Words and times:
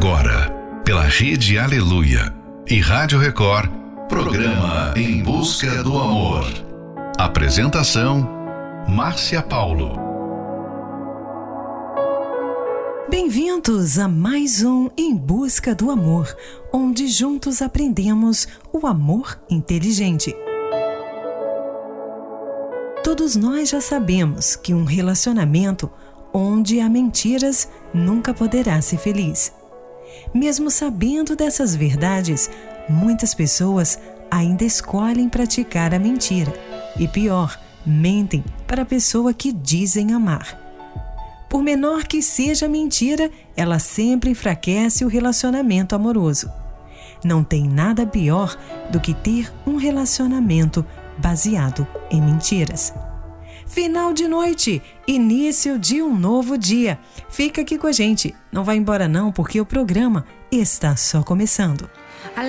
Agora, 0.00 0.48
pela 0.84 1.02
Rede 1.02 1.58
Aleluia 1.58 2.32
e 2.68 2.80
Rádio 2.80 3.18
Record, 3.18 3.68
programa 4.08 4.94
Em 4.96 5.20
Busca 5.24 5.82
do 5.82 5.98
Amor. 5.98 6.44
Apresentação: 7.18 8.24
Márcia 8.88 9.42
Paulo. 9.42 9.98
Bem-vindos 13.10 13.98
a 13.98 14.06
mais 14.06 14.62
um 14.62 14.88
Em 14.96 15.16
Busca 15.16 15.74
do 15.74 15.90
Amor, 15.90 16.32
onde 16.72 17.08
juntos 17.08 17.60
aprendemos 17.60 18.46
o 18.72 18.86
amor 18.86 19.36
inteligente. 19.50 20.32
Todos 23.02 23.34
nós 23.34 23.70
já 23.70 23.80
sabemos 23.80 24.54
que 24.54 24.72
um 24.72 24.84
relacionamento 24.84 25.90
onde 26.32 26.78
há 26.78 26.88
mentiras 26.88 27.68
nunca 27.92 28.32
poderá 28.32 28.80
ser 28.80 28.98
feliz. 28.98 29.57
Mesmo 30.34 30.70
sabendo 30.70 31.34
dessas 31.34 31.74
verdades, 31.74 32.50
muitas 32.88 33.34
pessoas 33.34 33.98
ainda 34.30 34.64
escolhem 34.64 35.28
praticar 35.28 35.94
a 35.94 35.98
mentira. 35.98 36.52
E 36.98 37.08
pior, 37.08 37.58
mentem 37.84 38.44
para 38.66 38.82
a 38.82 38.86
pessoa 38.86 39.32
que 39.32 39.52
dizem 39.52 40.12
amar. 40.12 40.58
Por 41.48 41.62
menor 41.62 42.04
que 42.04 42.20
seja 42.20 42.66
a 42.66 42.68
mentira, 42.68 43.30
ela 43.56 43.78
sempre 43.78 44.30
enfraquece 44.30 45.04
o 45.04 45.08
relacionamento 45.08 45.94
amoroso. 45.94 46.52
Não 47.24 47.42
tem 47.42 47.66
nada 47.66 48.06
pior 48.06 48.56
do 48.90 49.00
que 49.00 49.14
ter 49.14 49.50
um 49.66 49.76
relacionamento 49.76 50.84
baseado 51.16 51.86
em 52.10 52.20
mentiras. 52.20 52.92
Final 53.80 54.12
de 54.12 54.26
noite, 54.26 54.82
início 55.06 55.78
de 55.78 56.02
um 56.02 56.12
novo 56.18 56.58
dia. 56.58 56.98
Fica 57.30 57.60
aqui 57.60 57.78
com 57.78 57.86
a 57.86 57.92
gente. 57.92 58.34
Não 58.50 58.64
vai 58.64 58.76
embora 58.76 59.06
não, 59.06 59.30
porque 59.30 59.60
o 59.60 59.64
programa 59.64 60.26
está 60.50 60.96
só 60.96 61.22
começando. 61.22 61.88
a 62.34 62.42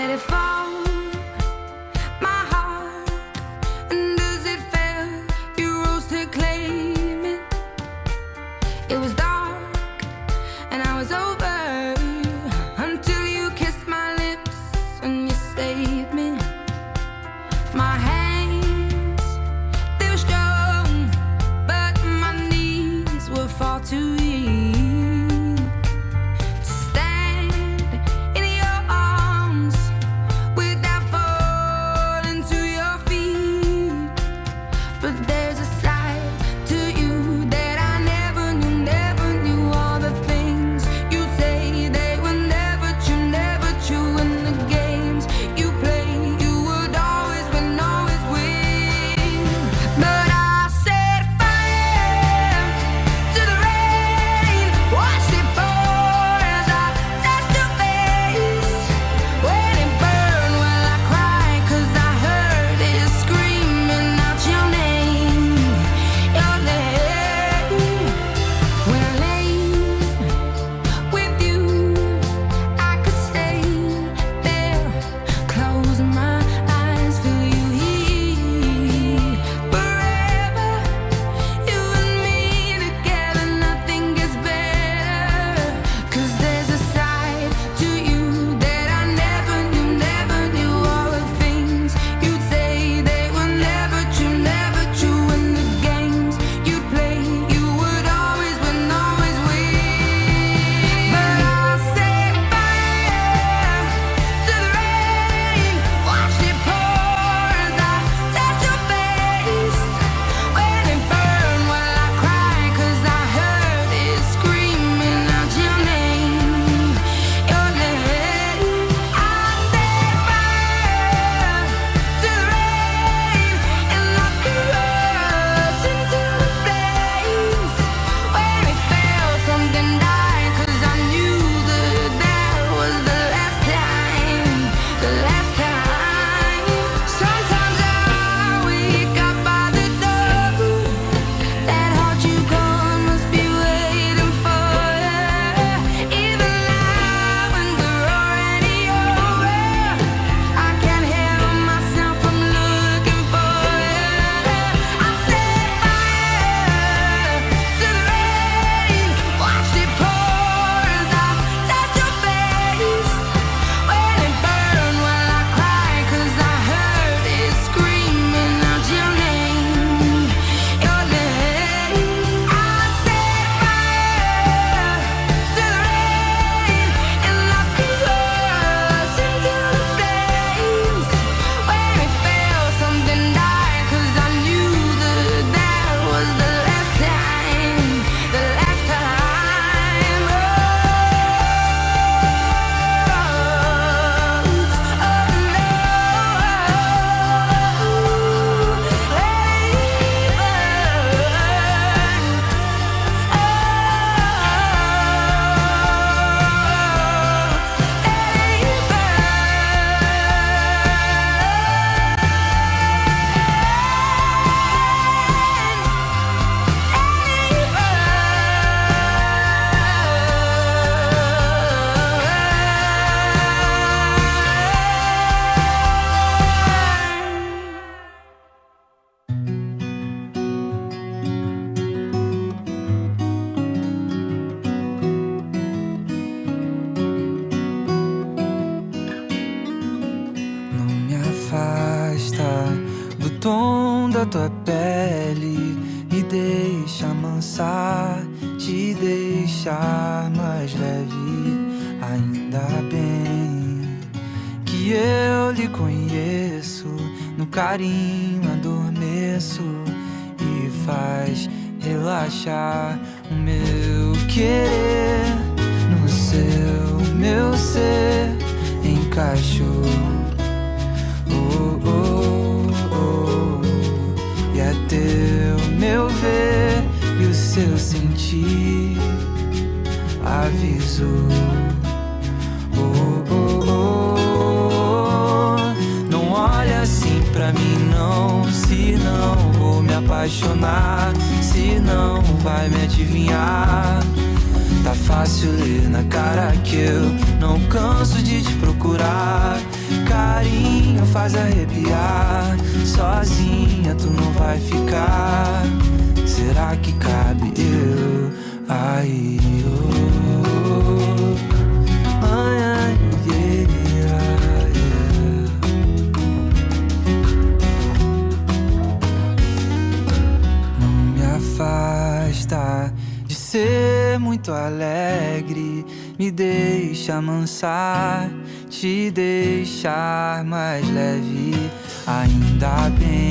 muito 324.40 324.52
alegre, 324.52 325.86
me 326.18 326.32
deixa 326.32 327.16
amansar, 327.16 328.30
te 328.70 329.12
deixar 329.12 330.44
mais 330.44 330.88
leve. 330.92 331.70
Ainda 332.08 332.90
bem 332.98 333.30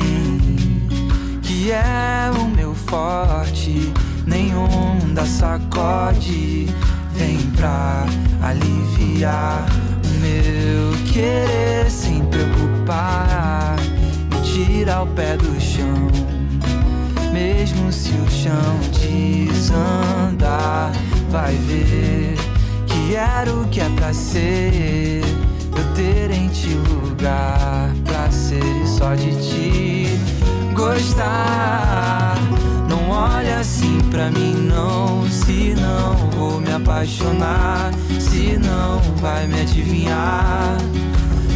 que 1.41 1.71
é 1.71 2.31
o 2.39 2.45
meu 2.55 2.73
forte, 2.73 3.91
nenhum 4.29 5.13
da 5.13 5.25
sacode 5.25 6.67
vem 7.13 7.37
pra 7.57 8.05
aliviar 8.41 9.65
o 10.05 10.09
meu 10.21 10.93
querer 11.11 11.89
sem 11.89 12.23
preocupar, 12.25 13.75
me 14.31 14.39
tira 14.41 15.01
o 15.01 15.07
pé 15.07 15.35
do 15.35 15.59
chão. 15.59 16.07
Mesmo 17.33 17.91
se 17.91 18.11
o 18.11 18.29
chão 18.29 18.79
desandar, 19.01 20.91
vai 21.29 21.55
ver 21.55 22.35
que 22.85 23.15
era 23.15 23.51
o 23.51 23.67
que 23.67 23.81
é 23.81 23.89
pra 23.95 24.13
ser. 24.13 25.23
Eu 25.75 25.93
ter 25.95 26.31
em 26.31 26.47
ti 26.49 26.69
lugar 26.89 27.91
pra 28.03 28.29
ser 28.29 28.63
e 28.83 28.87
só 28.87 29.15
de 29.15 29.31
ti 29.37 30.19
gostar. 30.73 32.35
Olha 33.19 33.59
assim 33.59 33.99
pra 34.09 34.31
mim, 34.31 34.53
não. 34.53 35.27
Se 35.29 35.75
não 35.75 36.15
vou 36.31 36.61
me 36.61 36.71
apaixonar, 36.71 37.91
se 38.17 38.57
não 38.57 39.01
vai 39.17 39.45
me 39.45 39.59
adivinhar. 39.59 40.77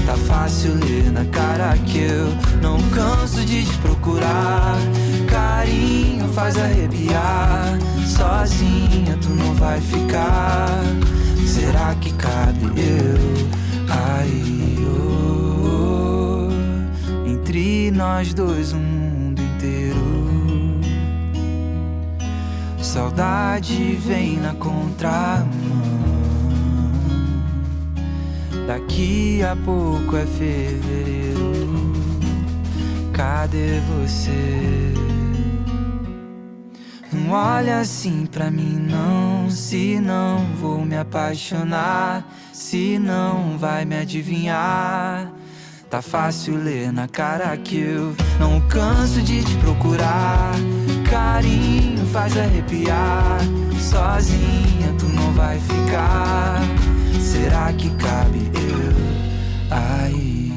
Tá 0.06 0.18
fácil 0.28 0.74
ler 0.76 1.10
na 1.10 1.24
cara 1.26 1.78
que 1.86 2.00
eu 2.00 2.28
não 2.62 2.78
canso 2.90 3.46
de 3.46 3.64
te 3.64 3.78
procurar. 3.78 4.76
Carinho 5.30 6.28
faz 6.34 6.58
arrepiar. 6.58 7.80
Sozinha 8.06 9.18
tu 9.22 9.30
não 9.30 9.54
vai 9.54 9.80
ficar. 9.80 10.68
Será 11.48 11.96
que 11.96 12.12
cabe 12.14 12.66
eu 12.76 13.48
aí? 13.90 14.78
oh, 15.66 16.50
entre 17.26 17.90
nós 17.92 18.34
dois, 18.34 18.74
um 18.74 18.80
mundo 18.80 19.42
inteiro. 19.42 20.03
Saudade 22.94 23.96
vem 23.96 24.38
na 24.38 24.54
contramão. 24.54 25.48
Daqui 28.68 29.42
a 29.42 29.56
pouco 29.56 30.16
é 30.16 30.28
fevereiro. 30.28 31.92
Cadê 33.12 33.80
você? 33.98 34.94
Não 37.12 37.32
olha 37.32 37.80
assim 37.80 38.28
pra 38.28 38.52
mim, 38.52 38.86
não. 38.88 39.50
Se 39.50 40.00
não 40.00 40.46
vou 40.62 40.86
me 40.86 40.96
apaixonar, 40.96 42.24
se 42.54 43.00
não 43.00 43.58
vai 43.58 43.86
me 43.86 43.98
adivinhar. 43.98 45.34
Tá 45.90 46.00
fácil 46.00 46.58
ler 46.58 46.94
na 46.94 47.08
cara 47.08 47.58
que 47.58 47.80
eu 47.80 48.16
não 48.40 48.62
canso 48.68 49.20
de 49.24 49.44
te 49.44 49.58
procurar. 49.58 50.52
Carinho 51.10 51.93
faz 52.14 52.38
arrepiar. 52.38 53.40
Sozinha 53.82 54.94
tu 55.00 55.08
não 55.08 55.34
vai 55.34 55.60
ficar. 55.60 56.62
Será 57.20 57.74
que 57.74 57.90
cabe 57.96 58.52
eu 58.54 59.76
aí? 59.76 60.54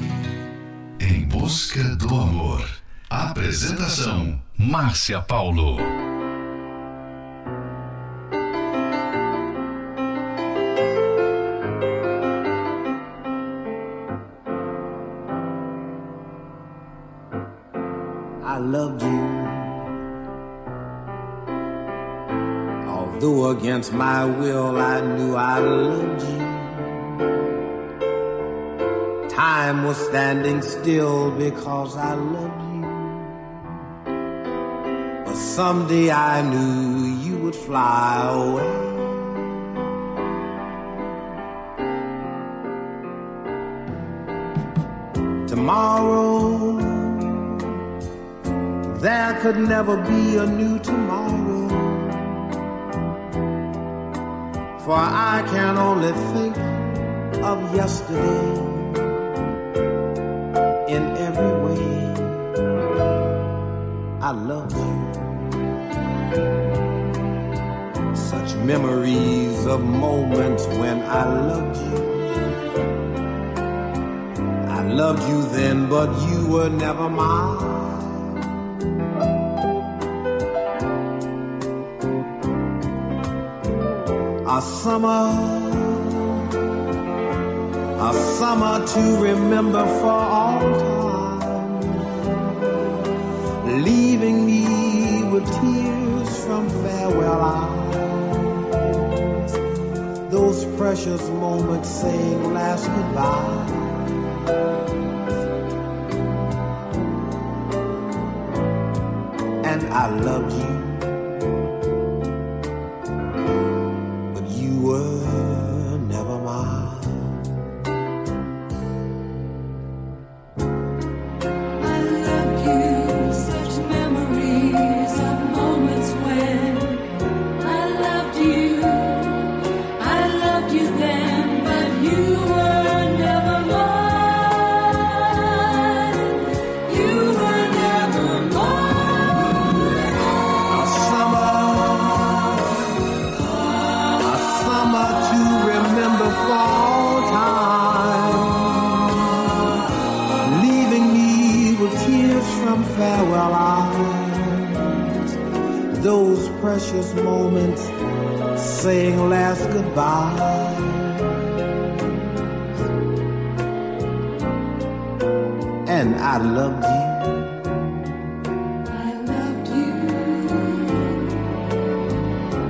Em 1.00 1.25
busca 1.26 1.82
do 1.97 2.14
amor. 2.14 2.64
Apresentação: 3.08 4.38
Márcia 4.58 5.23
Paulo. 5.23 5.79
Against 23.58 23.92
my 23.92 24.25
will, 24.25 24.76
I 24.76 25.00
knew 25.00 25.34
I 25.34 25.58
loved 25.58 26.22
you. 26.22 26.38
Time 29.28 29.84
was 29.84 29.96
standing 30.08 30.62
still 30.62 31.30
because 31.32 31.96
I 31.96 32.14
loved 32.14 32.62
you. 32.75 32.82
But 35.25 35.36
someday 35.36 36.10
I 36.10 36.42
knew 36.50 37.06
you 37.25 37.38
would 37.38 37.54
fly 37.54 38.28
away. 38.40 38.75
Tomorrow 45.46 46.76
there 48.98 49.32
could 49.40 49.58
never 49.58 49.96
be 50.02 50.36
a 50.36 50.46
new 50.46 50.78
tomorrow. 50.78 51.65
For 54.87 54.95
I 54.95 55.43
can 55.50 55.76
only 55.78 56.12
think 56.33 56.57
of 57.43 57.75
yesterday 57.75 58.52
in 60.87 61.02
every 61.26 61.55
way. 61.64 62.14
I 64.23 64.31
love 64.31 64.71
you. 64.71 64.95
Such 68.14 68.55
memories 68.59 69.66
of 69.66 69.83
moments 69.83 70.64
when 70.78 71.02
I 71.02 71.25
loved 71.50 71.76
you. 71.88 71.99
I 74.69 74.83
loved 74.87 75.28
you 75.28 75.43
then, 75.49 75.88
but 75.88 76.11
you 76.28 76.47
were 76.47 76.71
never 76.71 77.11
mine. 77.11 77.75
A 84.56 84.62
summer, 84.62 85.28
a 88.08 88.12
summer 88.38 88.86
to 88.86 89.02
remember 89.20 89.84
for 90.00 90.18
all 90.38 90.60
time, 90.60 91.82
leaving 93.84 94.46
me 94.46 95.25
with 95.30 95.44
tears 95.60 96.44
from 96.46 96.70
farewell 96.70 97.40
eyes. 97.42 97.92
Those 100.30 100.64
precious 100.78 101.28
moments 101.28 101.90
saying 101.90 102.54
last 102.54 102.86
goodbye. 102.86 103.66
And 109.70 109.82
I 109.92 110.08
loved 110.08 110.52
you. 110.54 110.75
From 152.76 152.85
farewell 152.97 153.54
eyes. 153.54 155.37
Those 156.02 156.49
precious 156.61 157.14
moments 157.14 157.83
saying 158.61 159.30
last 159.30 159.64
goodbye. 159.71 160.75
And 165.88 166.16
I 166.16 166.37
love 166.37 166.83
you. 166.92 167.04
I 168.92 169.12
loved 169.33 169.68
you. 169.68 169.92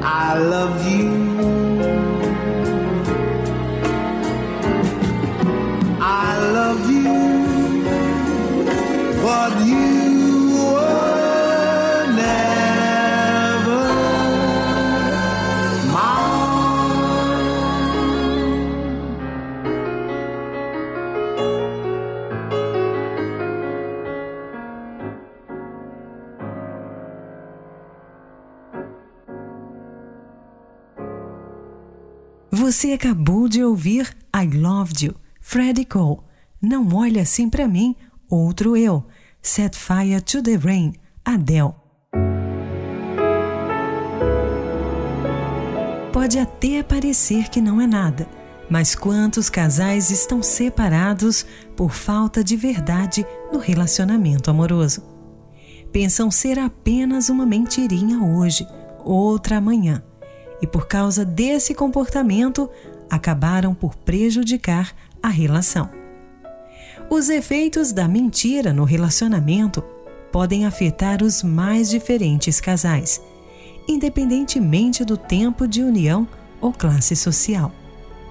I 0.03 0.39
loved 0.39 0.85
you. 0.87 1.16
Você 32.87 32.93
acabou 32.93 33.49
de 33.49 33.65
ouvir 33.65 34.17
I 34.33 34.47
Loved 34.57 35.07
You, 35.07 35.17
Freddie 35.41 35.85
Cole. 35.85 36.21
Não 36.63 36.87
olhe 36.95 37.19
assim 37.19 37.51
pra 37.51 37.67
mim, 37.67 37.97
outro 38.31 38.77
eu. 38.77 39.05
Set 39.43 39.77
Fire 39.77 40.21
to 40.21 40.41
the 40.41 40.55
Rain, 40.55 40.95
Adele. 41.25 41.75
Pode 46.13 46.39
até 46.39 46.85
parecer 46.85 47.49
que 47.49 47.61
não 47.61 47.81
é 47.81 47.89
nada, 47.89 48.29
mas 48.71 48.95
quantos 48.95 49.51
casais 49.51 50.13
estão 50.13 50.41
separados 50.41 51.45
por 51.77 51.93
falta 51.93 52.45
de 52.45 52.57
verdade 52.57 53.27
no 53.53 53.59
relacionamento 53.59 54.49
amoroso? 54.49 55.03
Pensam 55.91 56.31
ser 56.31 56.57
apenas 56.57 57.31
uma 57.31 57.45
mentirinha 57.45 58.23
hoje, 58.23 58.65
outra 59.05 59.57
amanhã 59.57 60.06
e 60.61 60.67
por 60.67 60.87
causa 60.87 61.25
desse 61.25 61.75
comportamento 61.75 62.69
acabaram 63.11 63.75
por 63.75 63.95
prejudicar 63.95 64.95
a 65.23 65.29
relação. 65.29 65.91
Os 67.09 67.29
efeitos 67.29 67.93
da 67.93 68.09
mentira 68.09 68.73
no 68.73 68.85
relacionamento 68.85 69.83
podem 70.33 70.67
afetar 70.67 71.23
os 71.23 71.43
mais 71.43 71.89
diferentes 71.89 72.61
casais, 72.61 73.21
independentemente 73.89 75.05
do 75.05 75.17
tempo 75.17 75.69
de 75.69 75.83
união 75.83 76.27
ou 76.61 76.73
classe 76.73 77.15
social. 77.15 77.73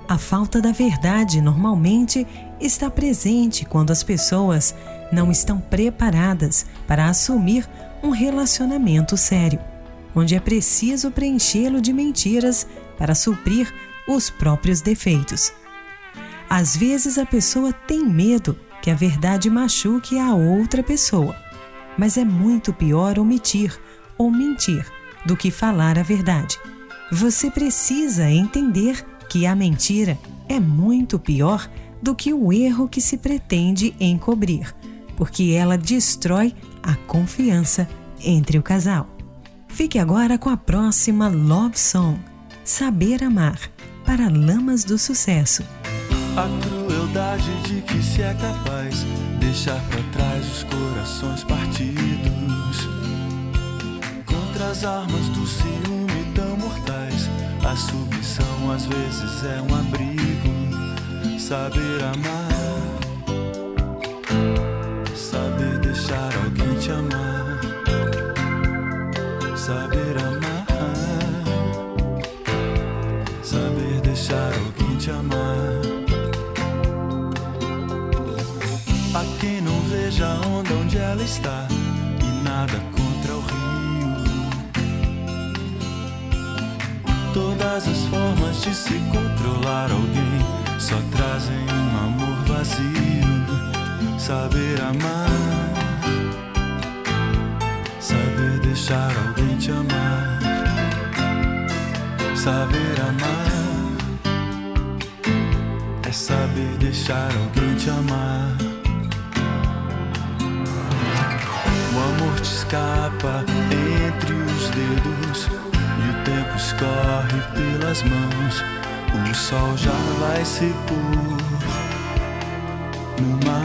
A 0.07 0.17
falta 0.17 0.61
da 0.61 0.71
verdade 0.71 1.41
normalmente 1.41 2.27
está 2.59 2.91
presente 2.91 3.65
quando 3.65 3.91
as 3.91 4.03
pessoas 4.03 4.75
não 5.11 5.31
estão 5.31 5.59
preparadas 5.59 6.65
para 6.87 7.07
assumir 7.07 7.67
um 8.03 8.09
relacionamento 8.09 9.17
sério 9.17 9.59
onde 10.15 10.35
é 10.35 10.39
preciso 10.39 11.11
preenchê-lo 11.11 11.81
de 11.81 11.91
mentiras 11.91 12.65
para 12.97 13.13
suprir 13.13 13.71
os 14.07 14.29
próprios 14.29 14.81
defeitos. 14.81 15.51
Às 16.49 16.77
vezes 16.77 17.17
a 17.17 17.25
pessoa 17.25 17.73
tem 17.73 18.05
medo 18.05 18.57
que 18.81 18.89
a 18.89 18.95
verdade 18.95 19.49
machuque 19.49 20.17
a 20.17 20.33
outra 20.33 20.81
pessoa, 20.83 21.35
mas 21.97 22.17
é 22.17 22.23
muito 22.23 22.71
pior 22.71 23.17
omitir 23.19 23.77
ou 24.17 24.31
mentir 24.31 24.85
do 25.25 25.35
que 25.35 25.49
falar 25.49 25.97
a 25.97 26.03
verdade. 26.03 26.57
Você 27.11 27.49
precisa 27.49 28.29
entender 28.29 29.03
que 29.27 29.45
a 29.45 29.55
mentira 29.55 30.17
é 30.47 30.59
muito 30.59 31.19
pior 31.19 31.69
do 32.01 32.15
que 32.15 32.33
o 32.33 32.53
erro 32.53 32.87
que 32.87 33.01
se 33.01 33.17
pretende 33.17 33.95
encobrir, 33.99 34.75
porque 35.17 35.51
ela 35.51 35.77
destrói 35.77 36.53
a 36.83 36.93
confiança 36.93 37.87
entre 38.23 38.57
o 38.57 38.63
casal. 38.63 39.14
Fique 39.75 39.99
agora 39.99 40.37
com 40.37 40.49
a 40.49 40.55
próxima 40.55 41.27
Love 41.27 41.77
Song, 41.77 42.17
Saber 42.63 43.21
Amar, 43.21 43.59
para 44.05 44.29
Lamas 44.29 44.85
do 44.85 44.97
Sucesso. 44.97 45.65
A 46.37 46.47
crueldade 46.65 47.51
de 47.63 47.81
que 47.81 48.01
se 48.01 48.21
é 48.21 48.33
capaz 48.35 49.05
deixar 49.37 49.81
para 49.89 50.01
trás 50.13 50.45
os 50.49 50.63
corações 50.63 51.43
partidos. 51.43 52.87
Contra 54.25 54.67
as 54.67 54.85
armas 54.85 55.27
do 55.31 55.45
ciúme 55.45 56.25
tão 56.33 56.55
mortais, 56.55 57.29
a 57.69 57.75
submissão 57.75 58.71
às 58.71 58.85
vezes 58.85 59.43
é 59.43 59.61
um 59.61 59.75
abrigo. 59.75 61.37
Saber 61.37 62.01
amar, 62.01 62.54
te 75.05 75.11
amar. 75.11 75.81
A 79.13 79.39
quem 79.39 79.61
não 79.61 79.79
veja 79.81 80.25
a 80.25 80.47
onda 80.47 80.73
onde 80.73 80.97
ela 80.97 81.21
está 81.21 81.67
e 82.19 82.43
nada 82.43 82.79
contra 82.91 83.33
o 83.35 83.41
rio. 83.41 84.15
Todas 87.35 87.87
as 87.87 87.99
formas 88.05 88.61
de 88.63 88.73
se 88.73 88.99
controlar 89.11 89.91
alguém 89.91 90.79
só 90.79 90.95
trazem 91.11 91.65
um 91.69 91.97
amor 92.05 92.43
vazio. 92.47 94.15
Saber 94.17 94.81
amar 94.81 95.29
saber 97.99 98.59
deixar 98.61 99.11
alguém 99.27 99.55
te 99.57 99.71
amar, 99.71 100.39
saber 102.35 103.01
amar 103.01 103.54
saber 106.15 106.77
deixar 106.79 107.29
alguém 107.35 107.75
te 107.75 107.89
amar. 107.89 108.55
O 111.93 111.97
amor 111.99 112.39
te 112.39 112.51
escapa 112.53 113.43
entre 113.69 114.33
os 114.33 114.69
dedos 114.69 115.49
e 115.99 116.09
o 116.09 116.13
tempo 116.23 116.55
escorre 116.55 117.41
pelas 117.53 118.01
mãos. 118.03 118.63
O 119.29 119.33
sol 119.35 119.77
já 119.77 119.91
vai 120.19 120.45
se 120.45 120.73
pôr 120.87 121.37
no 123.21 123.45
mar. 123.45 123.64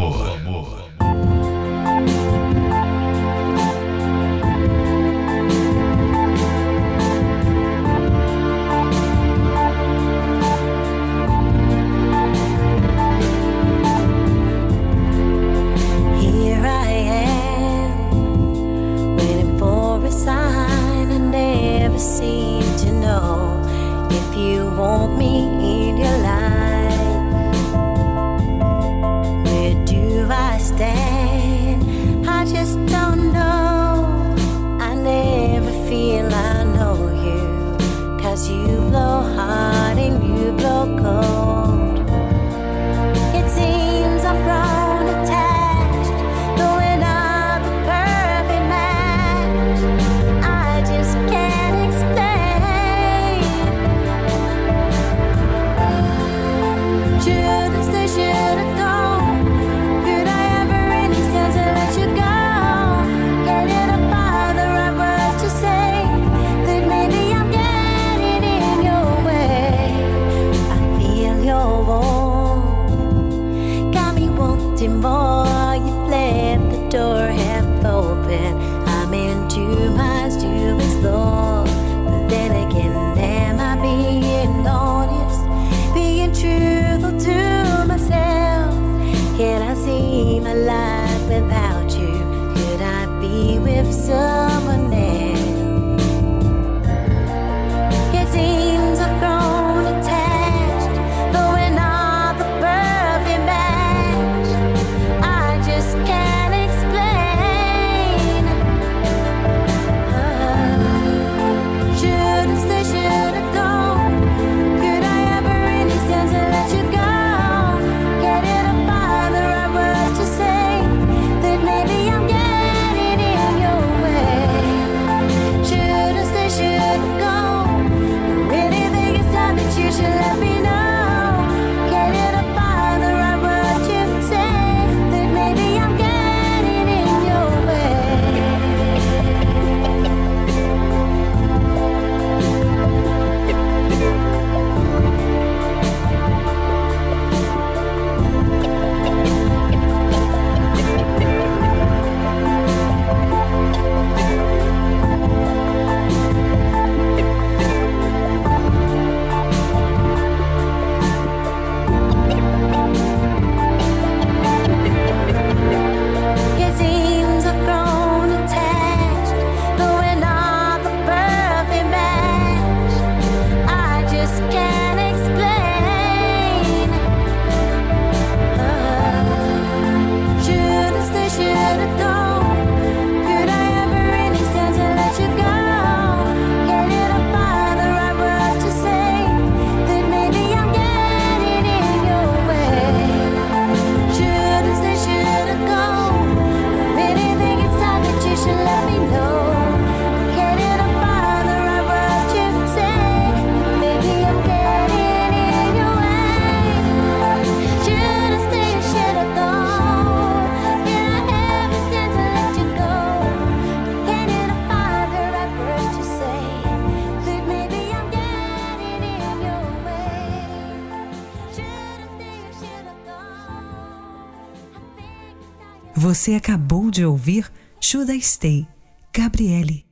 Você 226.21 226.35
acabou 226.35 226.91
de 226.91 227.03
ouvir 227.03 227.51
Should 227.79 228.11
I 228.15 228.21
Stay, 228.21 228.67
Gabriele. 229.11 229.87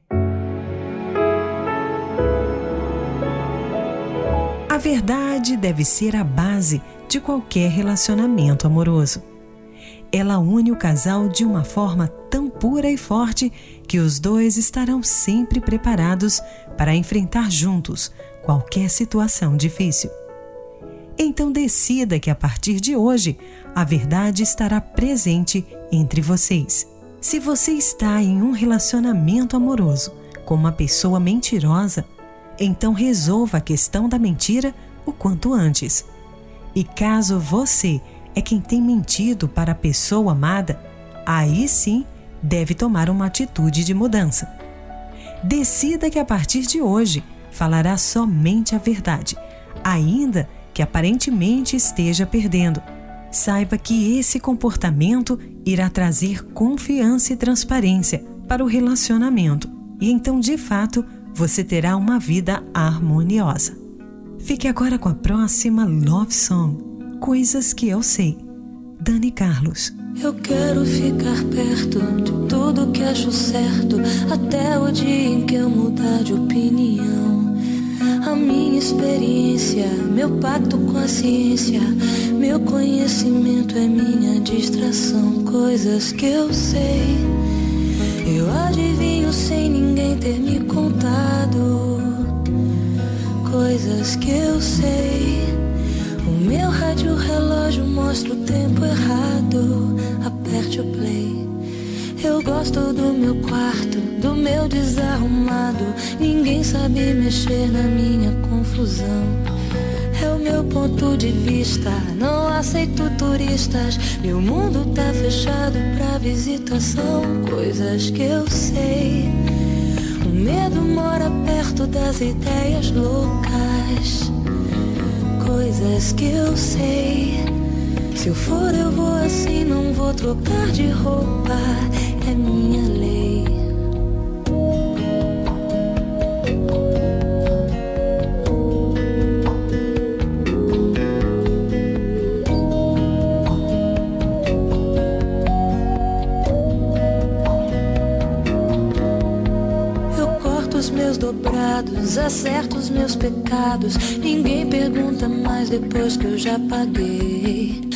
A 4.69 4.77
verdade 4.77 5.57
deve 5.57 5.83
ser 5.83 6.15
a 6.15 6.23
base 6.23 6.83
de 7.07 7.19
qualquer 7.19 7.71
relacionamento 7.71 8.67
amoroso. 8.67 9.23
Ela 10.11 10.37
une 10.37 10.71
o 10.71 10.75
casal 10.75 11.27
de 11.27 11.43
uma 11.43 11.63
forma 11.63 12.07
tão 12.29 12.47
pura 12.47 12.91
e 12.91 12.95
forte 12.95 13.51
que 13.87 13.97
os 13.97 14.19
dois 14.19 14.55
estarão 14.55 15.01
sempre 15.01 15.59
preparados 15.59 16.39
para 16.77 16.93
enfrentar 16.93 17.49
juntos 17.49 18.11
qualquer 18.43 18.91
situação 18.91 19.57
difícil. 19.57 20.11
Então 21.17 21.51
decida 21.51 22.19
que 22.19 22.29
a 22.29 22.35
partir 22.35 22.79
de 22.79 22.95
hoje 22.95 23.35
a 23.73 23.83
verdade 23.83 24.43
estará 24.43 24.79
presente 24.79 25.65
entre 25.91 26.21
vocês. 26.21 26.87
Se 27.21 27.39
você 27.39 27.71
está 27.73 28.21
em 28.21 28.41
um 28.41 28.51
relacionamento 28.51 29.55
amoroso 29.55 30.13
com 30.45 30.55
uma 30.55 30.71
pessoa 30.71 31.19
mentirosa, 31.19 32.05
então 32.59 32.93
resolva 32.93 33.57
a 33.57 33.61
questão 33.61 34.07
da 34.07 34.17
mentira 34.17 34.73
o 35.05 35.11
quanto 35.11 35.53
antes. 35.53 36.05
E 36.75 36.83
caso 36.83 37.39
você 37.39 38.01
é 38.35 38.41
quem 38.41 38.59
tem 38.59 38.81
mentido 38.81 39.47
para 39.47 39.71
a 39.73 39.75
pessoa 39.75 40.31
amada, 40.31 40.79
aí 41.25 41.67
sim 41.67 42.05
deve 42.41 42.73
tomar 42.73 43.09
uma 43.09 43.25
atitude 43.25 43.83
de 43.83 43.93
mudança. 43.93 44.49
Decida 45.43 46.09
que 46.09 46.19
a 46.19 46.25
partir 46.25 46.61
de 46.61 46.81
hoje 46.81 47.23
falará 47.51 47.97
somente 47.97 48.75
a 48.75 48.77
verdade, 48.77 49.35
ainda 49.83 50.49
que 50.73 50.81
aparentemente 50.81 51.75
esteja 51.75 52.25
perdendo. 52.25 52.81
Saiba 53.31 53.77
que 53.77 54.17
esse 54.17 54.39
comportamento 54.39 55.39
irá 55.71 55.89
trazer 55.89 56.43
confiança 56.53 57.33
e 57.33 57.35
transparência 57.35 58.23
para 58.47 58.63
o 58.63 58.67
relacionamento, 58.67 59.69
e 59.99 60.11
então 60.11 60.39
de 60.39 60.57
fato 60.57 61.05
você 61.33 61.63
terá 61.63 61.95
uma 61.95 62.19
vida 62.19 62.63
harmoniosa. 62.73 63.77
Fique 64.39 64.67
agora 64.67 64.97
com 64.97 65.09
a 65.09 65.13
próxima 65.13 65.85
Love 65.85 66.33
Song, 66.33 66.77
Coisas 67.19 67.73
que 67.73 67.89
eu 67.89 68.01
sei, 68.01 68.37
Dani 68.99 69.29
Carlos. 69.29 69.93
Eu 70.21 70.33
quero 70.33 70.85
ficar 70.85 71.43
perto 71.45 71.99
de 72.23 72.47
tudo 72.47 72.91
que 72.91 73.03
acho 73.03 73.31
certo, 73.31 73.97
até 74.31 74.79
o 74.79 74.91
dia 74.91 75.27
em 75.27 75.45
que 75.45 75.55
eu 75.55 75.69
mudar 75.69 76.23
de 76.23 76.33
opinião. 76.33 77.38
A 78.29 78.35
minha 78.35 78.77
experiência, 78.77 79.87
meu 79.87 80.29
pacto 80.37 80.77
com 80.77 80.99
a 80.99 81.07
ciência, 81.07 81.81
meu 82.37 82.59
conhecimento 82.59 83.75
é 83.75 83.87
minha 83.87 84.39
distração, 84.39 85.43
coisas 85.45 86.11
que 86.11 86.27
eu 86.27 86.53
sei. 86.53 87.17
Eu 88.27 88.47
adivinho 88.67 89.33
sem 89.33 89.71
ninguém 89.71 90.15
ter 90.17 90.39
me 90.39 90.59
contado, 90.59 91.99
coisas 93.49 94.15
que 94.17 94.29
eu 94.29 94.61
sei. 94.61 95.47
O 96.27 96.45
meu 96.45 96.69
rádio 96.69 97.15
relógio 97.15 97.83
mostra 97.83 98.31
o 98.31 98.45
tempo 98.45 98.85
errado. 98.85 99.95
Aperte 100.23 100.81
o 100.81 100.83
play. 100.91 101.48
Eu 102.23 102.41
gosto 102.41 102.93
do 102.93 103.13
meu 103.13 103.35
quarto, 103.35 103.97
do 104.21 104.35
meu 104.35 104.67
desarrumado. 104.67 105.85
Ninguém 106.19 106.63
sabe 106.63 107.13
mexer 107.13 107.71
na 107.71 107.83
minha 107.83 108.31
confusão. 108.49 109.23
É 110.21 110.29
o 110.29 110.37
meu 110.37 110.63
ponto 110.63 111.17
de 111.17 111.31
vista. 111.31 111.91
Não 112.17 112.47
aceito 112.49 113.09
turistas. 113.17 113.97
Meu 114.21 114.41
mundo 114.41 114.93
tá 114.93 115.13
fechado 115.13 115.79
pra 115.97 116.17
visitação. 116.17 117.23
Coisas 117.49 118.09
que 118.09 118.23
eu 118.23 118.47
sei. 118.49 119.29
O 120.25 120.29
medo 120.29 120.81
mora 120.81 121.31
perto 121.45 121.87
das 121.87 122.21
ideias 122.21 122.91
loucas 122.91 124.29
coisas 125.79 126.13
que 126.13 126.31
eu 126.31 126.55
sei. 126.57 127.39
Se 128.15 128.27
eu 128.27 128.35
for, 128.35 128.73
eu 128.73 128.91
vou 128.91 129.13
assim, 129.15 129.63
não 129.63 129.93
vou 129.93 130.13
trocar 130.13 130.67
de 130.71 130.87
roupa. 130.89 131.57
É 132.29 132.33
minha 132.35 132.87
lei. 132.89 133.43
Eu 150.19 150.27
corto 150.39 150.77
os 150.77 150.91
meus 150.91 151.17
dobrados, 151.17 152.19
acerto 152.19 152.77
os 152.77 152.91
meus 152.91 153.15
pecados. 153.15 153.97
Ninguém 154.19 154.69
pergunta 154.69 155.27
mais 155.27 155.71
depois 155.71 156.15
que 156.15 156.25
eu 156.25 156.37
já 156.37 156.59
paguei. 156.59 157.89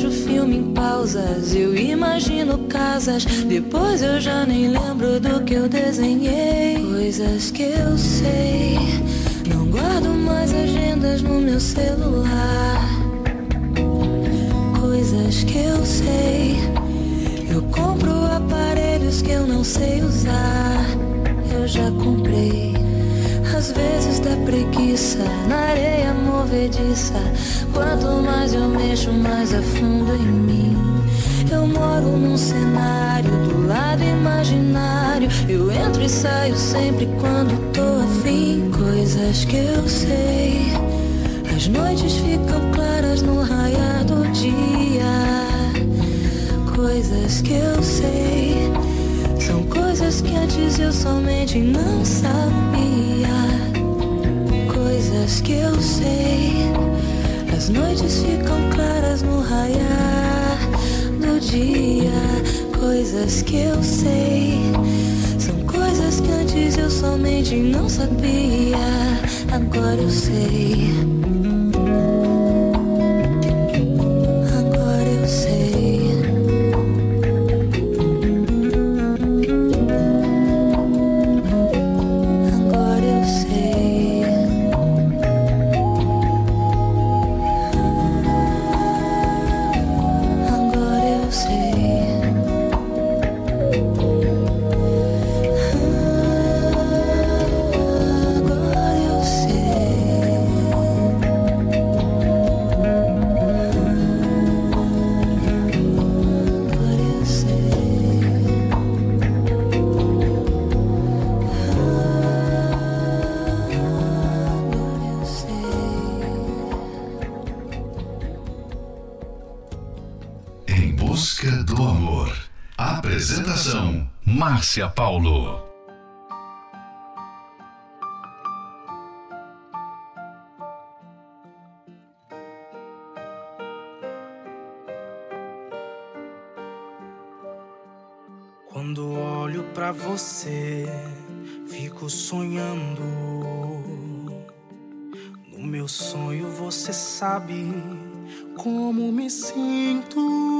Vejo 0.00 0.10
filme 0.12 0.56
em 0.56 0.72
pausas, 0.72 1.54
eu 1.54 1.76
imagino 1.76 2.56
casas. 2.68 3.22
Depois 3.26 4.02
eu 4.02 4.18
já 4.18 4.46
nem 4.46 4.68
lembro 4.68 5.20
do 5.20 5.44
que 5.44 5.52
eu 5.52 5.68
desenhei. 5.68 6.78
Coisas 6.90 7.50
que 7.50 7.64
eu 7.64 7.98
sei. 7.98 8.78
Não 9.46 9.66
guardo 9.66 10.08
mais 10.08 10.54
agendas 10.54 11.20
no 11.20 11.38
meu 11.42 11.60
celular. 11.60 12.80
Coisas 14.80 15.44
que 15.44 15.58
eu 15.58 15.84
sei. 15.84 16.56
Eu 17.52 17.60
compro 17.64 18.10
aparelhos 18.24 19.20
que 19.20 19.32
eu 19.32 19.46
não 19.46 19.62
sei 19.62 20.00
usar. 20.00 20.82
Eu 21.52 21.68
já 21.68 21.90
comprei. 21.90 22.79
Às 23.60 23.72
vezes 23.72 24.20
dá 24.20 24.34
preguiça 24.46 25.18
na 25.46 25.56
areia 25.56 26.14
movediça. 26.14 27.20
Quanto 27.74 28.06
mais 28.22 28.54
eu 28.54 28.66
mexo, 28.66 29.12
mais 29.12 29.52
afundo 29.52 30.14
em 30.14 30.32
mim. 30.32 30.76
Eu 31.52 31.66
moro 31.66 32.16
num 32.16 32.38
cenário 32.38 33.30
do 33.30 33.68
lado 33.68 34.02
imaginário. 34.02 35.28
Eu 35.46 35.70
entro 35.70 36.02
e 36.02 36.08
saio 36.08 36.56
sempre 36.56 37.06
quando 37.20 37.54
tô 37.74 38.02
afim. 38.02 38.70
Coisas 38.70 39.44
que 39.44 39.56
eu 39.56 39.86
sei. 39.86 40.72
As 41.54 41.68
noites 41.68 42.14
ficam 42.14 42.62
claras 42.72 43.20
no 43.20 43.42
raiar 43.42 44.06
do 44.06 44.26
dia. 44.32 45.04
Coisas 46.74 47.42
que 47.42 47.52
eu 47.52 47.82
sei. 47.82 48.72
São 49.40 49.62
coisas 49.64 50.20
que 50.20 50.36
antes 50.36 50.78
eu 50.78 50.92
somente 50.92 51.58
não 51.58 52.04
sabia. 52.04 53.28
Coisas 54.72 55.40
que 55.40 55.52
eu 55.52 55.74
sei. 55.80 56.70
As 57.56 57.70
noites 57.70 58.22
ficam 58.22 58.70
claras 58.74 59.22
no 59.22 59.40
raiar 59.40 60.58
do 61.20 61.40
dia. 61.40 62.10
Coisas 62.78 63.42
que 63.42 63.56
eu 63.56 63.82
sei. 63.82 64.58
São 65.38 65.56
coisas 65.66 66.20
que 66.20 66.30
antes 66.30 66.76
eu 66.76 66.90
somente 66.90 67.56
não 67.56 67.88
sabia. 67.88 68.76
Agora 69.52 70.00
eu 70.00 70.10
sei. 70.10 71.19
Márcia 124.70 124.88
Paulo. 124.88 125.64
Quando 138.66 139.12
olho 139.12 139.64
pra 139.74 139.90
você, 139.90 140.86
fico 141.66 142.08
sonhando. 142.08 143.02
No 145.48 145.66
meu 145.66 145.88
sonho 145.88 146.48
você 146.48 146.92
sabe 146.92 147.66
como 148.56 149.10
me 149.10 149.28
sinto. 149.28 150.59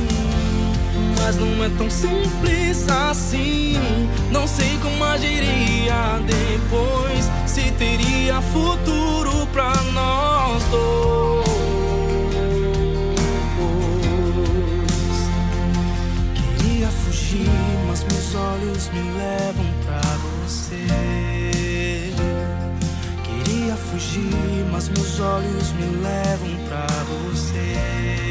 Mas 1.23 1.37
não 1.37 1.63
é 1.63 1.69
tão 1.77 1.89
simples 1.89 2.89
assim. 2.89 3.79
Não 4.31 4.47
sei 4.47 4.77
como 4.81 5.03
agiria 5.03 6.19
depois. 6.25 7.29
Se 7.45 7.71
teria 7.71 8.41
futuro 8.41 9.47
pra 9.53 9.73
nós 9.93 10.63
dois. 10.65 11.45
Queria 16.35 16.87
fugir, 16.87 17.49
mas 17.87 18.03
meus 18.03 18.35
olhos 18.35 18.89
me 18.89 19.11
levam 19.17 19.65
pra 19.85 20.01
você. 20.43 20.87
Queria 23.23 23.75
fugir, 23.75 24.65
mas 24.71 24.89
meus 24.89 25.19
olhos 25.19 25.71
me 25.73 25.85
levam 26.01 26.49
pra 26.67 26.87
você. 27.05 28.30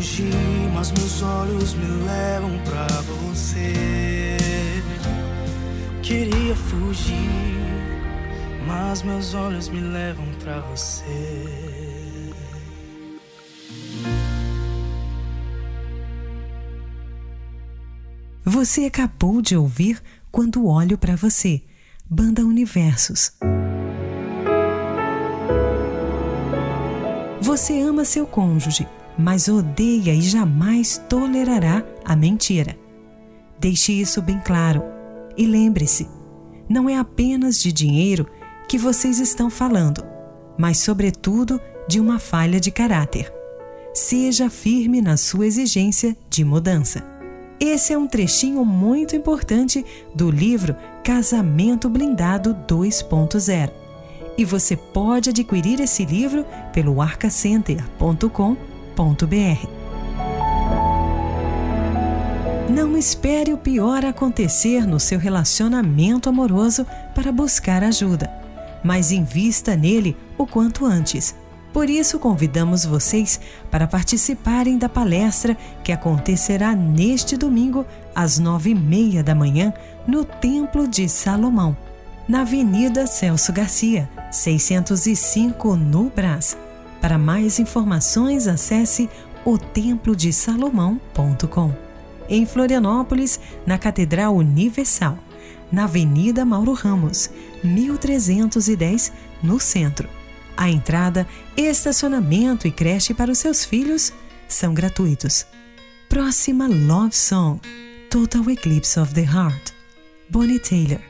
Fugir, 0.00 0.70
mas 0.72 0.90
meus 0.92 1.22
olhos 1.22 1.74
me 1.74 1.84
levam 2.06 2.58
pra 2.64 2.86
você. 3.02 4.36
Queria 6.02 6.56
fugir, 6.56 7.28
mas 8.66 9.02
meus 9.02 9.34
olhos 9.34 9.68
me 9.68 9.80
levam 9.80 10.24
pra 10.42 10.60
você. 10.60 12.32
Você 18.42 18.86
acabou 18.86 19.42
de 19.42 19.54
ouvir 19.54 20.00
Quando 20.32 20.66
Olho 20.66 20.96
para 20.96 21.14
Você, 21.14 21.62
Banda 22.08 22.42
Universos. 22.42 23.32
Você 27.42 27.80
ama 27.80 28.04
seu 28.04 28.26
cônjuge, 28.26 28.86
mas 29.20 29.48
odeia 29.48 30.14
e 30.14 30.22
jamais 30.22 30.96
tolerará 31.08 31.84
a 32.04 32.16
mentira. 32.16 32.76
Deixe 33.58 33.92
isso 33.92 34.22
bem 34.22 34.40
claro. 34.42 34.82
E 35.36 35.46
lembre-se: 35.46 36.08
não 36.68 36.88
é 36.88 36.96
apenas 36.96 37.60
de 37.60 37.70
dinheiro 37.70 38.26
que 38.66 38.78
vocês 38.78 39.18
estão 39.18 39.50
falando, 39.50 40.02
mas, 40.58 40.78
sobretudo, 40.78 41.60
de 41.86 42.00
uma 42.00 42.18
falha 42.18 42.58
de 42.58 42.70
caráter. 42.70 43.32
Seja 43.92 44.48
firme 44.48 45.02
na 45.02 45.16
sua 45.16 45.46
exigência 45.46 46.16
de 46.28 46.44
mudança. 46.44 47.04
Esse 47.58 47.92
é 47.92 47.98
um 47.98 48.06
trechinho 48.06 48.64
muito 48.64 49.14
importante 49.14 49.84
do 50.14 50.30
livro 50.30 50.74
Casamento 51.04 51.88
Blindado 51.90 52.56
2.0. 52.66 53.70
E 54.38 54.44
você 54.44 54.76
pode 54.76 55.28
adquirir 55.30 55.80
esse 55.80 56.04
livro 56.06 56.46
pelo 56.72 57.02
arcacenter.com.br. 57.02 58.79
Não 62.68 62.98
espere 62.98 63.52
o 63.52 63.56
pior 63.56 64.04
acontecer 64.04 64.86
no 64.86 65.00
seu 65.00 65.18
relacionamento 65.18 66.28
amoroso 66.28 66.86
para 67.14 67.32
buscar 67.32 67.82
ajuda, 67.82 68.30
mas 68.84 69.10
invista 69.10 69.74
nele 69.74 70.14
o 70.36 70.46
quanto 70.46 70.84
antes. 70.84 71.34
Por 71.72 71.88
isso, 71.88 72.18
convidamos 72.18 72.84
vocês 72.84 73.40
para 73.70 73.86
participarem 73.86 74.76
da 74.76 74.88
palestra 74.88 75.56
que 75.82 75.92
acontecerá 75.92 76.74
neste 76.74 77.38
domingo, 77.38 77.86
às 78.14 78.38
nove 78.38 78.70
e 78.70 78.74
meia 78.74 79.22
da 79.22 79.34
manhã, 79.34 79.72
no 80.06 80.26
Templo 80.26 80.86
de 80.86 81.08
Salomão, 81.08 81.74
na 82.28 82.42
Avenida 82.42 83.06
Celso 83.06 83.50
Garcia, 83.50 84.08
605, 84.30 85.74
no 85.74 86.10
Brás. 86.10 86.54
Para 87.00 87.16
mais 87.16 87.58
informações, 87.58 88.46
acesse 88.46 89.08
otemplodesalomão.com. 89.44 91.74
Em 92.28 92.46
Florianópolis, 92.46 93.40
na 93.66 93.76
Catedral 93.78 94.36
Universal, 94.36 95.18
na 95.72 95.84
Avenida 95.84 96.44
Mauro 96.44 96.72
Ramos, 96.72 97.30
1310, 97.64 99.12
no 99.42 99.58
centro. 99.58 100.06
A 100.56 100.68
entrada, 100.68 101.26
estacionamento 101.56 102.68
e 102.68 102.70
creche 102.70 103.14
para 103.14 103.32
os 103.32 103.38
seus 103.38 103.64
filhos 103.64 104.12
são 104.46 104.74
gratuitos. 104.74 105.46
Próxima 106.08 106.68
Love 106.68 107.16
Song: 107.16 107.58
Total 108.10 108.50
Eclipse 108.50 109.00
of 109.00 109.14
the 109.14 109.22
Heart. 109.22 109.72
Bonnie 110.28 110.58
Taylor. 110.58 111.09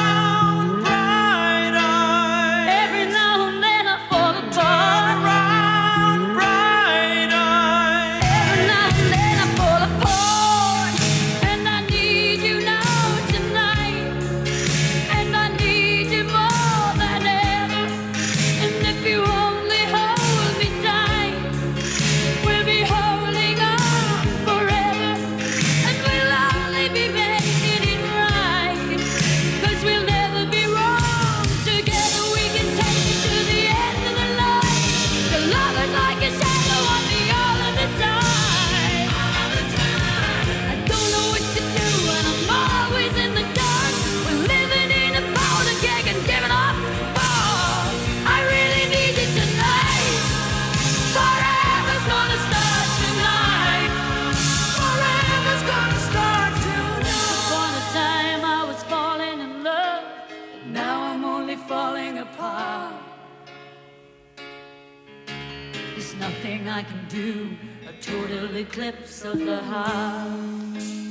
do 67.11 67.57
a 67.89 67.93
total 68.01 68.55
eclipse 68.55 69.25
of 69.25 69.37
the 69.39 69.57
heart. 69.57 71.10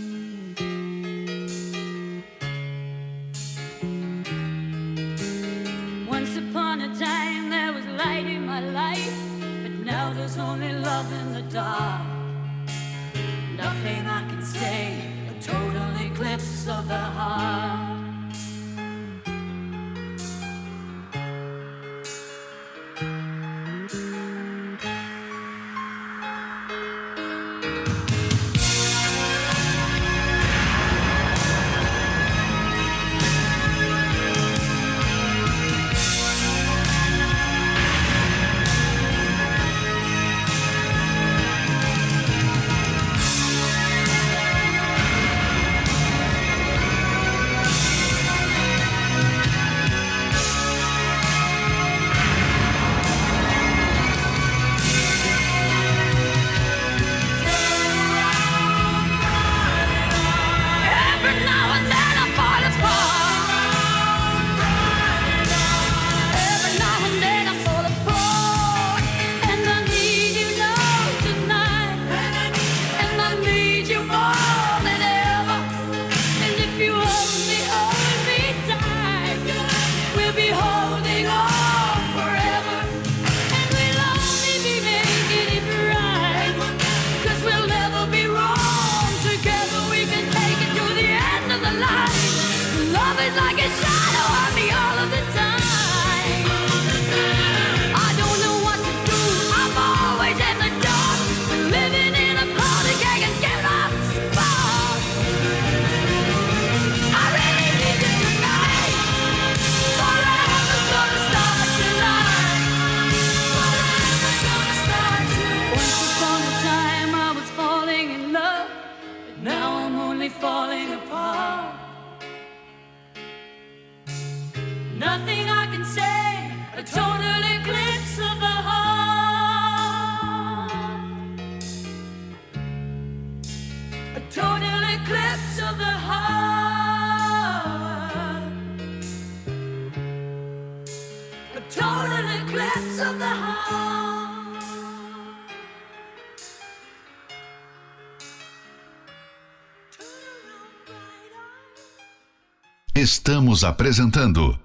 Estamos 153.20 153.64
apresentando 153.64 154.58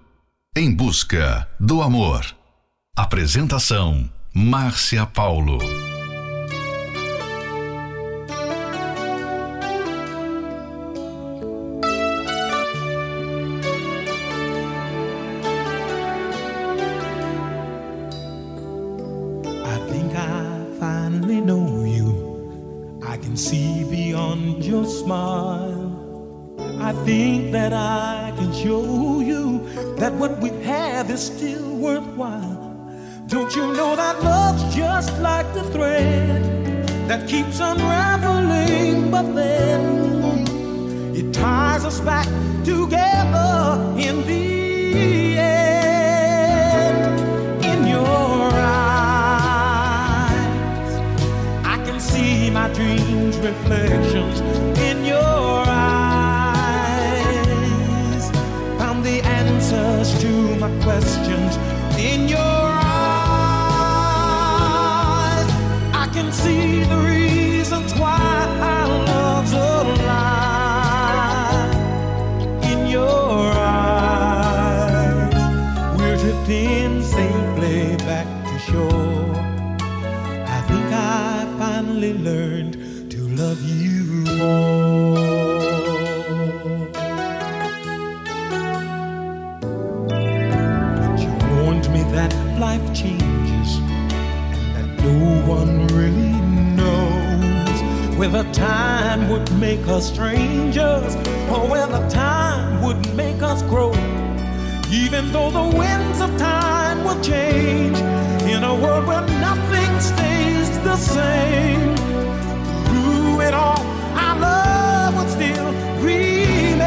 Em 0.55 0.73
Busca 0.73 1.45
do 1.59 1.81
Amor. 1.81 2.25
Apresentação: 2.95 4.09
Márcia 4.33 5.05
Paulo. 5.05 5.59
I 26.77 26.93
think 27.03 27.51
that 27.51 27.73
I 27.73 28.24
show 28.65 29.19
you 29.19 29.59
that 29.95 30.11
what 30.13 30.39
we 30.39 30.49
have 30.63 31.11
is 31.11 31.23
still 31.27 31.69
worthwhile. 31.75 32.73
Don't 33.27 33.55
you 33.55 33.61
know 33.77 33.95
that 33.95 34.23
love's 34.23 34.63
just 34.75 35.13
like 35.19 35.47
the 35.53 35.63
thread 35.65 36.41
that 37.07 37.29
keeps 37.29 37.59
unraveling, 37.59 39.11
but 39.11 39.27
then 39.35 39.81
it 41.15 41.31
ties 41.31 41.85
us 41.85 41.99
back 42.01 42.27
together 42.63 43.53
in 43.99 44.25
the 44.25 45.37
end. 45.37 45.54
see 66.35 66.83
the 66.83 67.04
time 98.55 99.29
would 99.29 99.51
make 99.59 99.85
us 99.87 100.07
strangers 100.07 101.15
or 101.51 101.67
whether 101.69 102.09
time 102.09 102.81
would 102.81 103.13
make 103.13 103.41
us 103.41 103.61
grow. 103.63 103.91
Even 104.89 105.29
though 105.33 105.51
the 105.51 105.77
winds 105.77 106.21
of 106.21 106.29
time 106.37 107.03
will 107.03 107.19
change 107.21 107.97
in 108.49 108.63
a 108.63 108.73
world 108.73 109.05
where 109.07 109.27
nothing 109.41 109.99
stays 109.99 110.69
the 110.85 110.95
same, 110.95 111.97
through 112.85 113.41
it 113.41 113.53
all, 113.53 113.81
our 114.15 114.39
love 114.39 115.17
would 115.17 115.29
still 115.29 115.73
remain. 116.01 116.79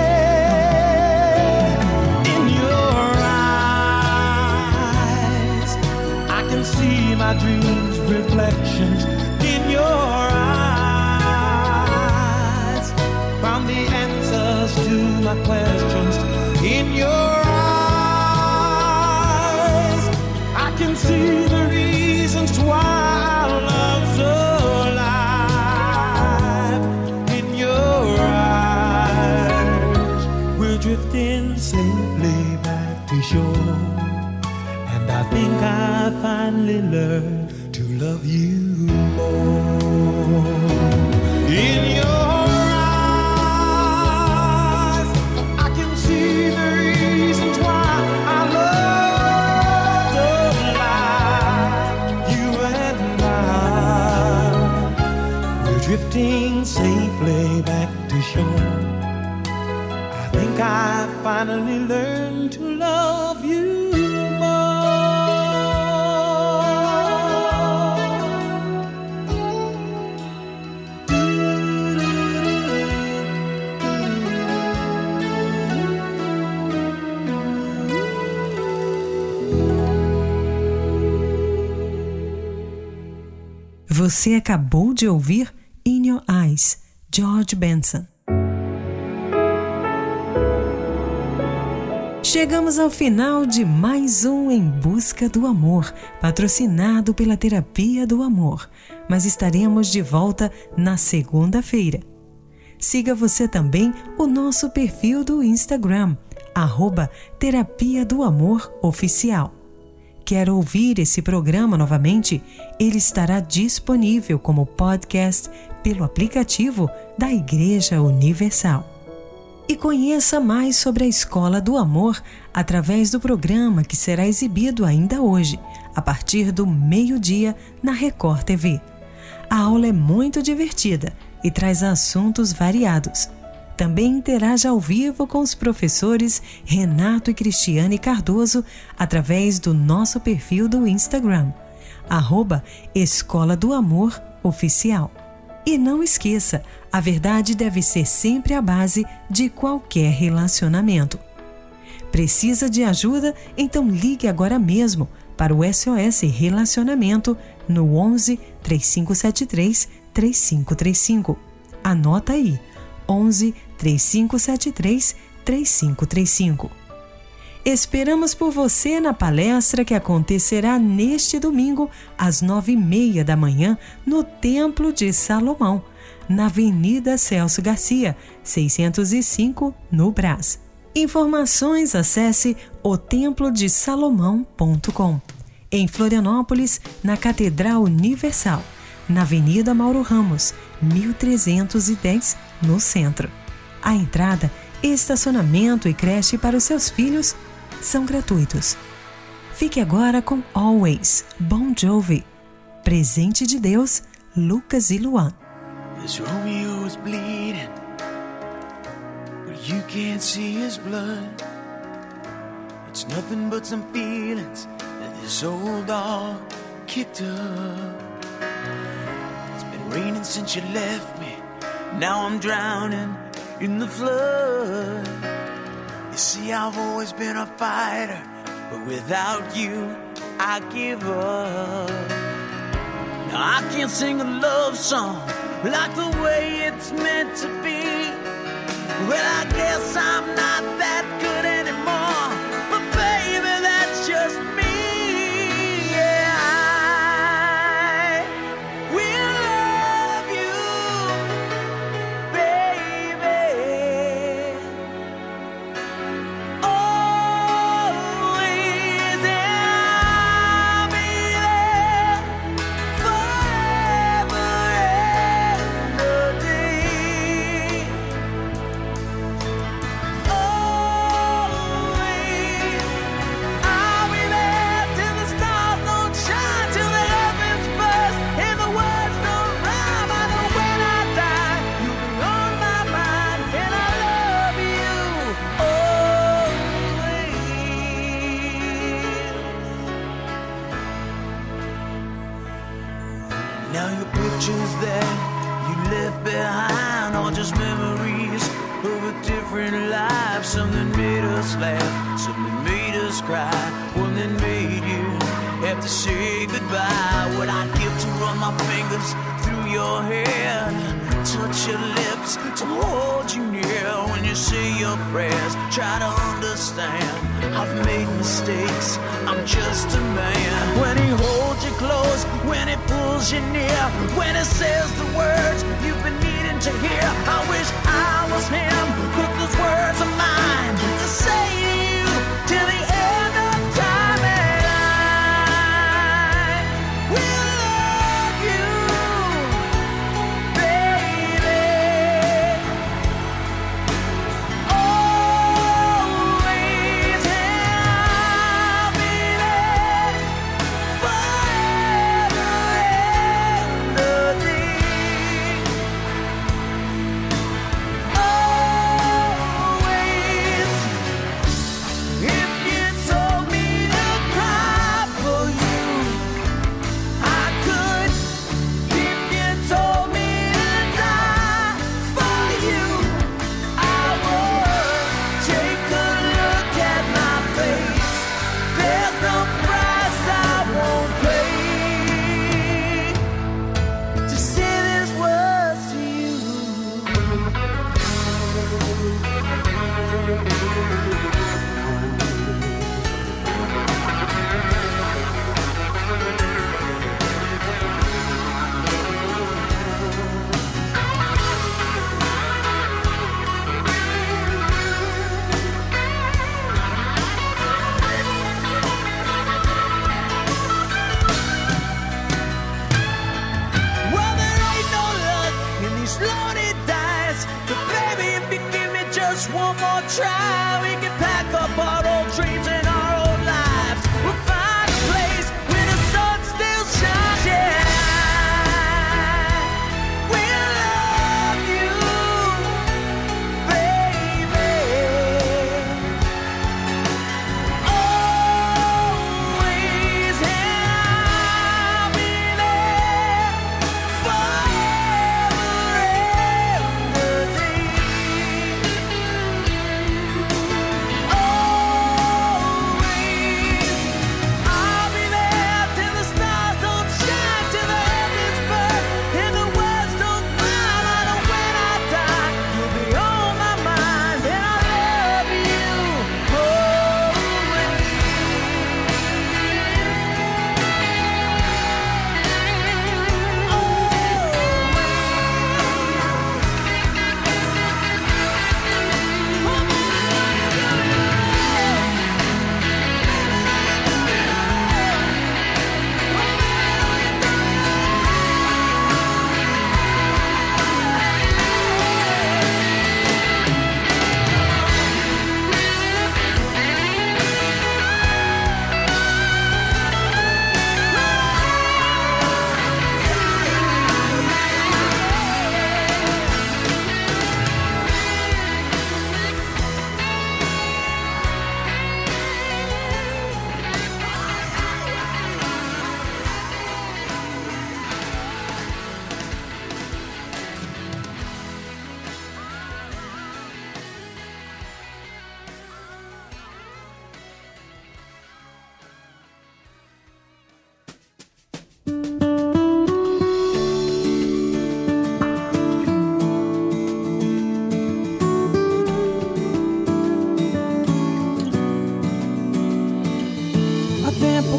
In 2.35 2.49
your 2.49 3.15
eyes, 4.01 5.77
I 6.31 6.43
can 6.49 6.65
see 6.65 7.15
my 7.15 7.35
dreams' 7.35 7.99
reflections. 8.11 9.18
Finally 36.23 36.81
learned 36.83 37.73
to 37.73 37.83
love 38.05 38.25
you 38.27 38.59
more. 39.17 39.69
In 41.47 41.97
your 41.97 42.47
eyes, 43.67 45.11
I 45.65 45.69
can 45.77 45.97
see 45.97 46.49
the 46.51 46.69
reasons 46.83 47.59
why 47.59 47.89
I 48.37 48.39
love 48.57 50.15
alive. 50.75 52.31
You 52.35 52.49
and 52.83 53.23
I, 53.23 53.27
we're 55.65 55.83
drifting 55.89 56.65
safely 56.65 57.63
back 57.63 57.91
to 58.09 58.21
shore. 58.23 58.75
I 60.23 60.27
think 60.33 60.57
I 60.61 61.09
finally 61.23 61.79
learned 61.79 62.28
Você 83.99 84.35
acabou 84.35 84.95
de 84.95 85.09
ouvir 85.09 85.53
In 85.85 86.07
Your 86.07 86.23
Eyes, 86.31 86.79
George 87.13 87.57
Benson. 87.57 88.07
Chegamos 92.23 92.79
ao 92.79 92.91
final 92.91 93.45
de 93.45 93.65
mais 93.65 94.25
um 94.25 94.53
Em 94.53 94.63
Busca 94.63 95.29
do 95.29 95.49
Amor, 95.49 95.93
patrocinado 96.21 97.13
pela 97.13 97.37
Terapia 97.37 98.07
do 98.07 98.23
Amor, 98.23 98.71
mas 99.11 99.25
estaremos 99.25 99.91
de 99.91 100.01
volta 100.01 100.53
na 100.77 100.97
segunda-feira. 100.97 101.99
Siga 102.79 103.17
você 103.17 103.49
também 103.49 103.93
o 104.17 104.29
nosso 104.29 104.71
perfil 104.71 105.25
do 105.25 105.43
Instagram, 105.43 106.17
arroba 106.55 107.11
Terapia 107.37 108.05
do 108.07 108.23
Amor 108.23 108.73
Oficial. 108.81 109.58
Quer 110.29 110.51
ouvir 110.51 110.99
esse 110.99 111.23
programa 111.23 111.79
novamente? 111.79 112.43
Ele 112.79 112.99
estará 112.99 113.41
disponível 113.41 114.39
como 114.39 114.67
podcast 114.67 115.49
pelo 115.83 116.05
aplicativo 116.05 116.87
da 117.17 117.33
Igreja 117.33 118.03
Universal. 118.03 118.87
E 119.67 119.75
conheça 119.75 120.39
mais 120.39 120.77
sobre 120.77 121.05
a 121.05 121.07
Escola 121.07 121.63
do 121.63 121.79
Amor 121.79 122.23
através 122.53 123.11
do 123.11 123.19
programa 123.19 123.83
que 123.83 123.97
será 123.97 124.27
exibido 124.27 124.85
ainda 124.85 125.23
hoje, 125.23 125.59
a 125.97 126.03
partir 126.03 126.53
do 126.53 126.67
meio-dia, 126.67 127.57
na 127.83 127.93
Record 127.93 128.43
TV. 128.43 128.83
A 129.49 129.57
aula 129.57 129.87
é 129.87 129.93
muito 129.93 130.43
divertida 130.43 131.15
e 131.43 131.51
traz 131.51 131.83
assuntos 131.83 132.53
variados. 132.53 133.31
Também 133.79 134.09
interaja 134.09 134.71
ao 134.71 134.81
vivo 134.81 135.25
com 135.25 135.39
os 135.39 135.55
professores 135.55 136.43
Renato 136.65 137.31
e 137.31 137.35
Cristiane 137.35 137.97
Cardoso 137.97 138.65
através 138.99 139.61
do 139.61 139.73
nosso 139.73 140.19
perfil 140.19 140.69
do 140.69 140.85
Instagram, 140.85 141.53
arroba 142.11 142.65
Escola 142.93 143.57
do 143.57 143.73
Amor 143.73 144.21
Oficial. 144.43 145.13
E 145.65 145.79
não 145.79 146.03
esqueça, 146.03 146.65
a 146.93 147.01
verdade 147.01 147.55
deve 147.55 147.81
ser 147.81 148.05
sempre 148.05 148.53
a 148.53 148.61
base 148.61 149.07
de 149.31 149.49
qualquer 149.49 150.11
relacionamento. 150.11 151.17
Precisa 152.11 152.69
de 152.69 152.83
ajuda? 152.83 153.33
Então 153.57 153.89
ligue 153.89 154.27
agora 154.27 154.59
mesmo 154.59 155.09
para 155.37 155.55
o 155.55 155.61
SOS 155.63 156.23
Relacionamento 156.23 157.39
no 157.69 157.95
11 157.95 158.41
3573 158.61 159.89
3535. 160.13 161.39
Anota 161.85 162.33
aí: 162.33 162.59
11 163.09 163.55
3573 163.79 165.17
3535. 165.45 166.71
Esperamos 167.65 168.35
por 168.35 168.51
você 168.51 169.01
na 169.01 169.13
palestra 169.13 169.85
que 169.85 169.95
acontecerá 169.95 170.77
neste 170.79 171.39
domingo, 171.39 171.89
às 172.17 172.41
nove 172.43 172.73
e 172.73 172.77
meia 172.77 173.25
da 173.25 173.37
manhã, 173.37 173.79
no 174.07 174.25
Templo 174.25 174.93
de 174.93 175.13
Salomão, 175.13 175.85
na 176.29 176.47
Avenida 176.47 177.17
Celso 177.19 177.63
Garcia, 177.63 178.17
605, 178.43 179.73
no 179.91 180.11
Brás. 180.11 180.61
Informações 180.95 181.95
acesse 181.95 182.57
otemplodesalomão.com. 182.83 185.21
Em 185.71 185.87
Florianópolis, 185.87 186.81
na 187.05 187.15
Catedral 187.17 187.83
Universal, 187.83 188.65
na 189.09 189.23
Avenida 189.23 189.73
Mauro 189.75 190.03
Ramos, 190.03 190.55
1310, 190.81 192.37
no 192.63 192.81
centro. 192.81 193.38
A 193.83 193.95
entrada, 193.95 194.51
estacionamento 194.83 195.89
e 195.89 195.95
creche 195.95 196.37
para 196.37 196.57
os 196.57 196.65
seus 196.65 196.89
filhos 196.89 197.35
são 197.81 198.05
gratuitos. 198.05 198.77
Fique 199.55 199.81
agora 199.81 200.23
com 200.23 200.43
Always, 200.55 201.25
Bon 201.39 201.73
Jovi. 201.77 202.25
Presente 202.85 203.47
de 203.47 203.59
Deus, 203.59 204.03
Lucas 204.37 204.91
e 204.91 204.99
Luan. 204.99 205.33
Bleeding, 207.05 207.71
but 209.47 209.69
you 209.69 209.83
can't 209.89 210.23
see 210.23 210.65
his 210.65 210.79
blood. 210.79 211.29
It's 212.89 213.07
nothing 213.09 213.51
but 213.51 213.67
some 213.67 213.83
feelings 213.93 214.67
that 215.01 215.15
this 215.21 215.45
old 215.45 215.87
dog 215.87 216.37
kicked 216.87 217.21
up. 217.23 218.03
It's 219.55 219.65
been 219.65 219.91
raining 219.91 220.25
since 220.25 220.57
you 220.57 220.63
left 220.73 221.21
me. 221.21 221.37
Now 221.99 222.27
I'm 222.27 222.39
drowning 222.39 223.15
in 223.61 223.79
the 223.79 223.89
flood. 223.89 225.07
You 226.13 226.19
see, 226.19 226.53
I've 226.53 226.79
always 226.79 227.13
been 227.13 227.37
a 227.37 227.47
fighter, 227.47 228.23
but 228.71 228.87
without 228.87 229.57
you, 229.57 229.97
I 230.39 230.61
give 230.73 231.03
up. 231.09 231.91
Now 233.29 233.59
I 233.59 233.69
can't 233.73 233.91
sing 233.91 234.21
a 234.21 234.25
love 234.25 234.77
song 234.77 235.27
like 235.65 235.95
the 235.95 236.11
way 236.23 236.61
it's 236.67 236.93
meant 236.93 237.37
to 237.39 237.49
be. 237.63 237.83
Well, 239.09 239.27
I 239.41 239.45
guess 239.51 239.97
I'm 239.97 240.27
not 240.29 240.63
that 240.79 241.05
good 241.21 241.48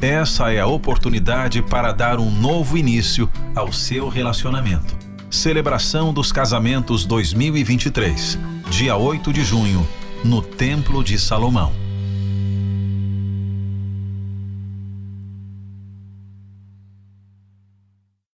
Essa 0.00 0.50
é 0.50 0.58
a 0.58 0.66
oportunidade 0.66 1.60
para 1.60 1.92
dar 1.92 2.18
um 2.18 2.30
novo 2.30 2.78
início 2.78 3.30
ao 3.54 3.70
seu 3.70 4.08
relacionamento. 4.08 4.96
Celebração 5.30 6.14
dos 6.14 6.32
Casamentos 6.32 7.04
2023, 7.04 8.38
dia 8.70 8.96
8 8.96 9.34
de 9.34 9.44
junho, 9.44 9.86
no 10.24 10.40
Templo 10.40 11.04
de 11.04 11.18
Salomão. 11.18 11.74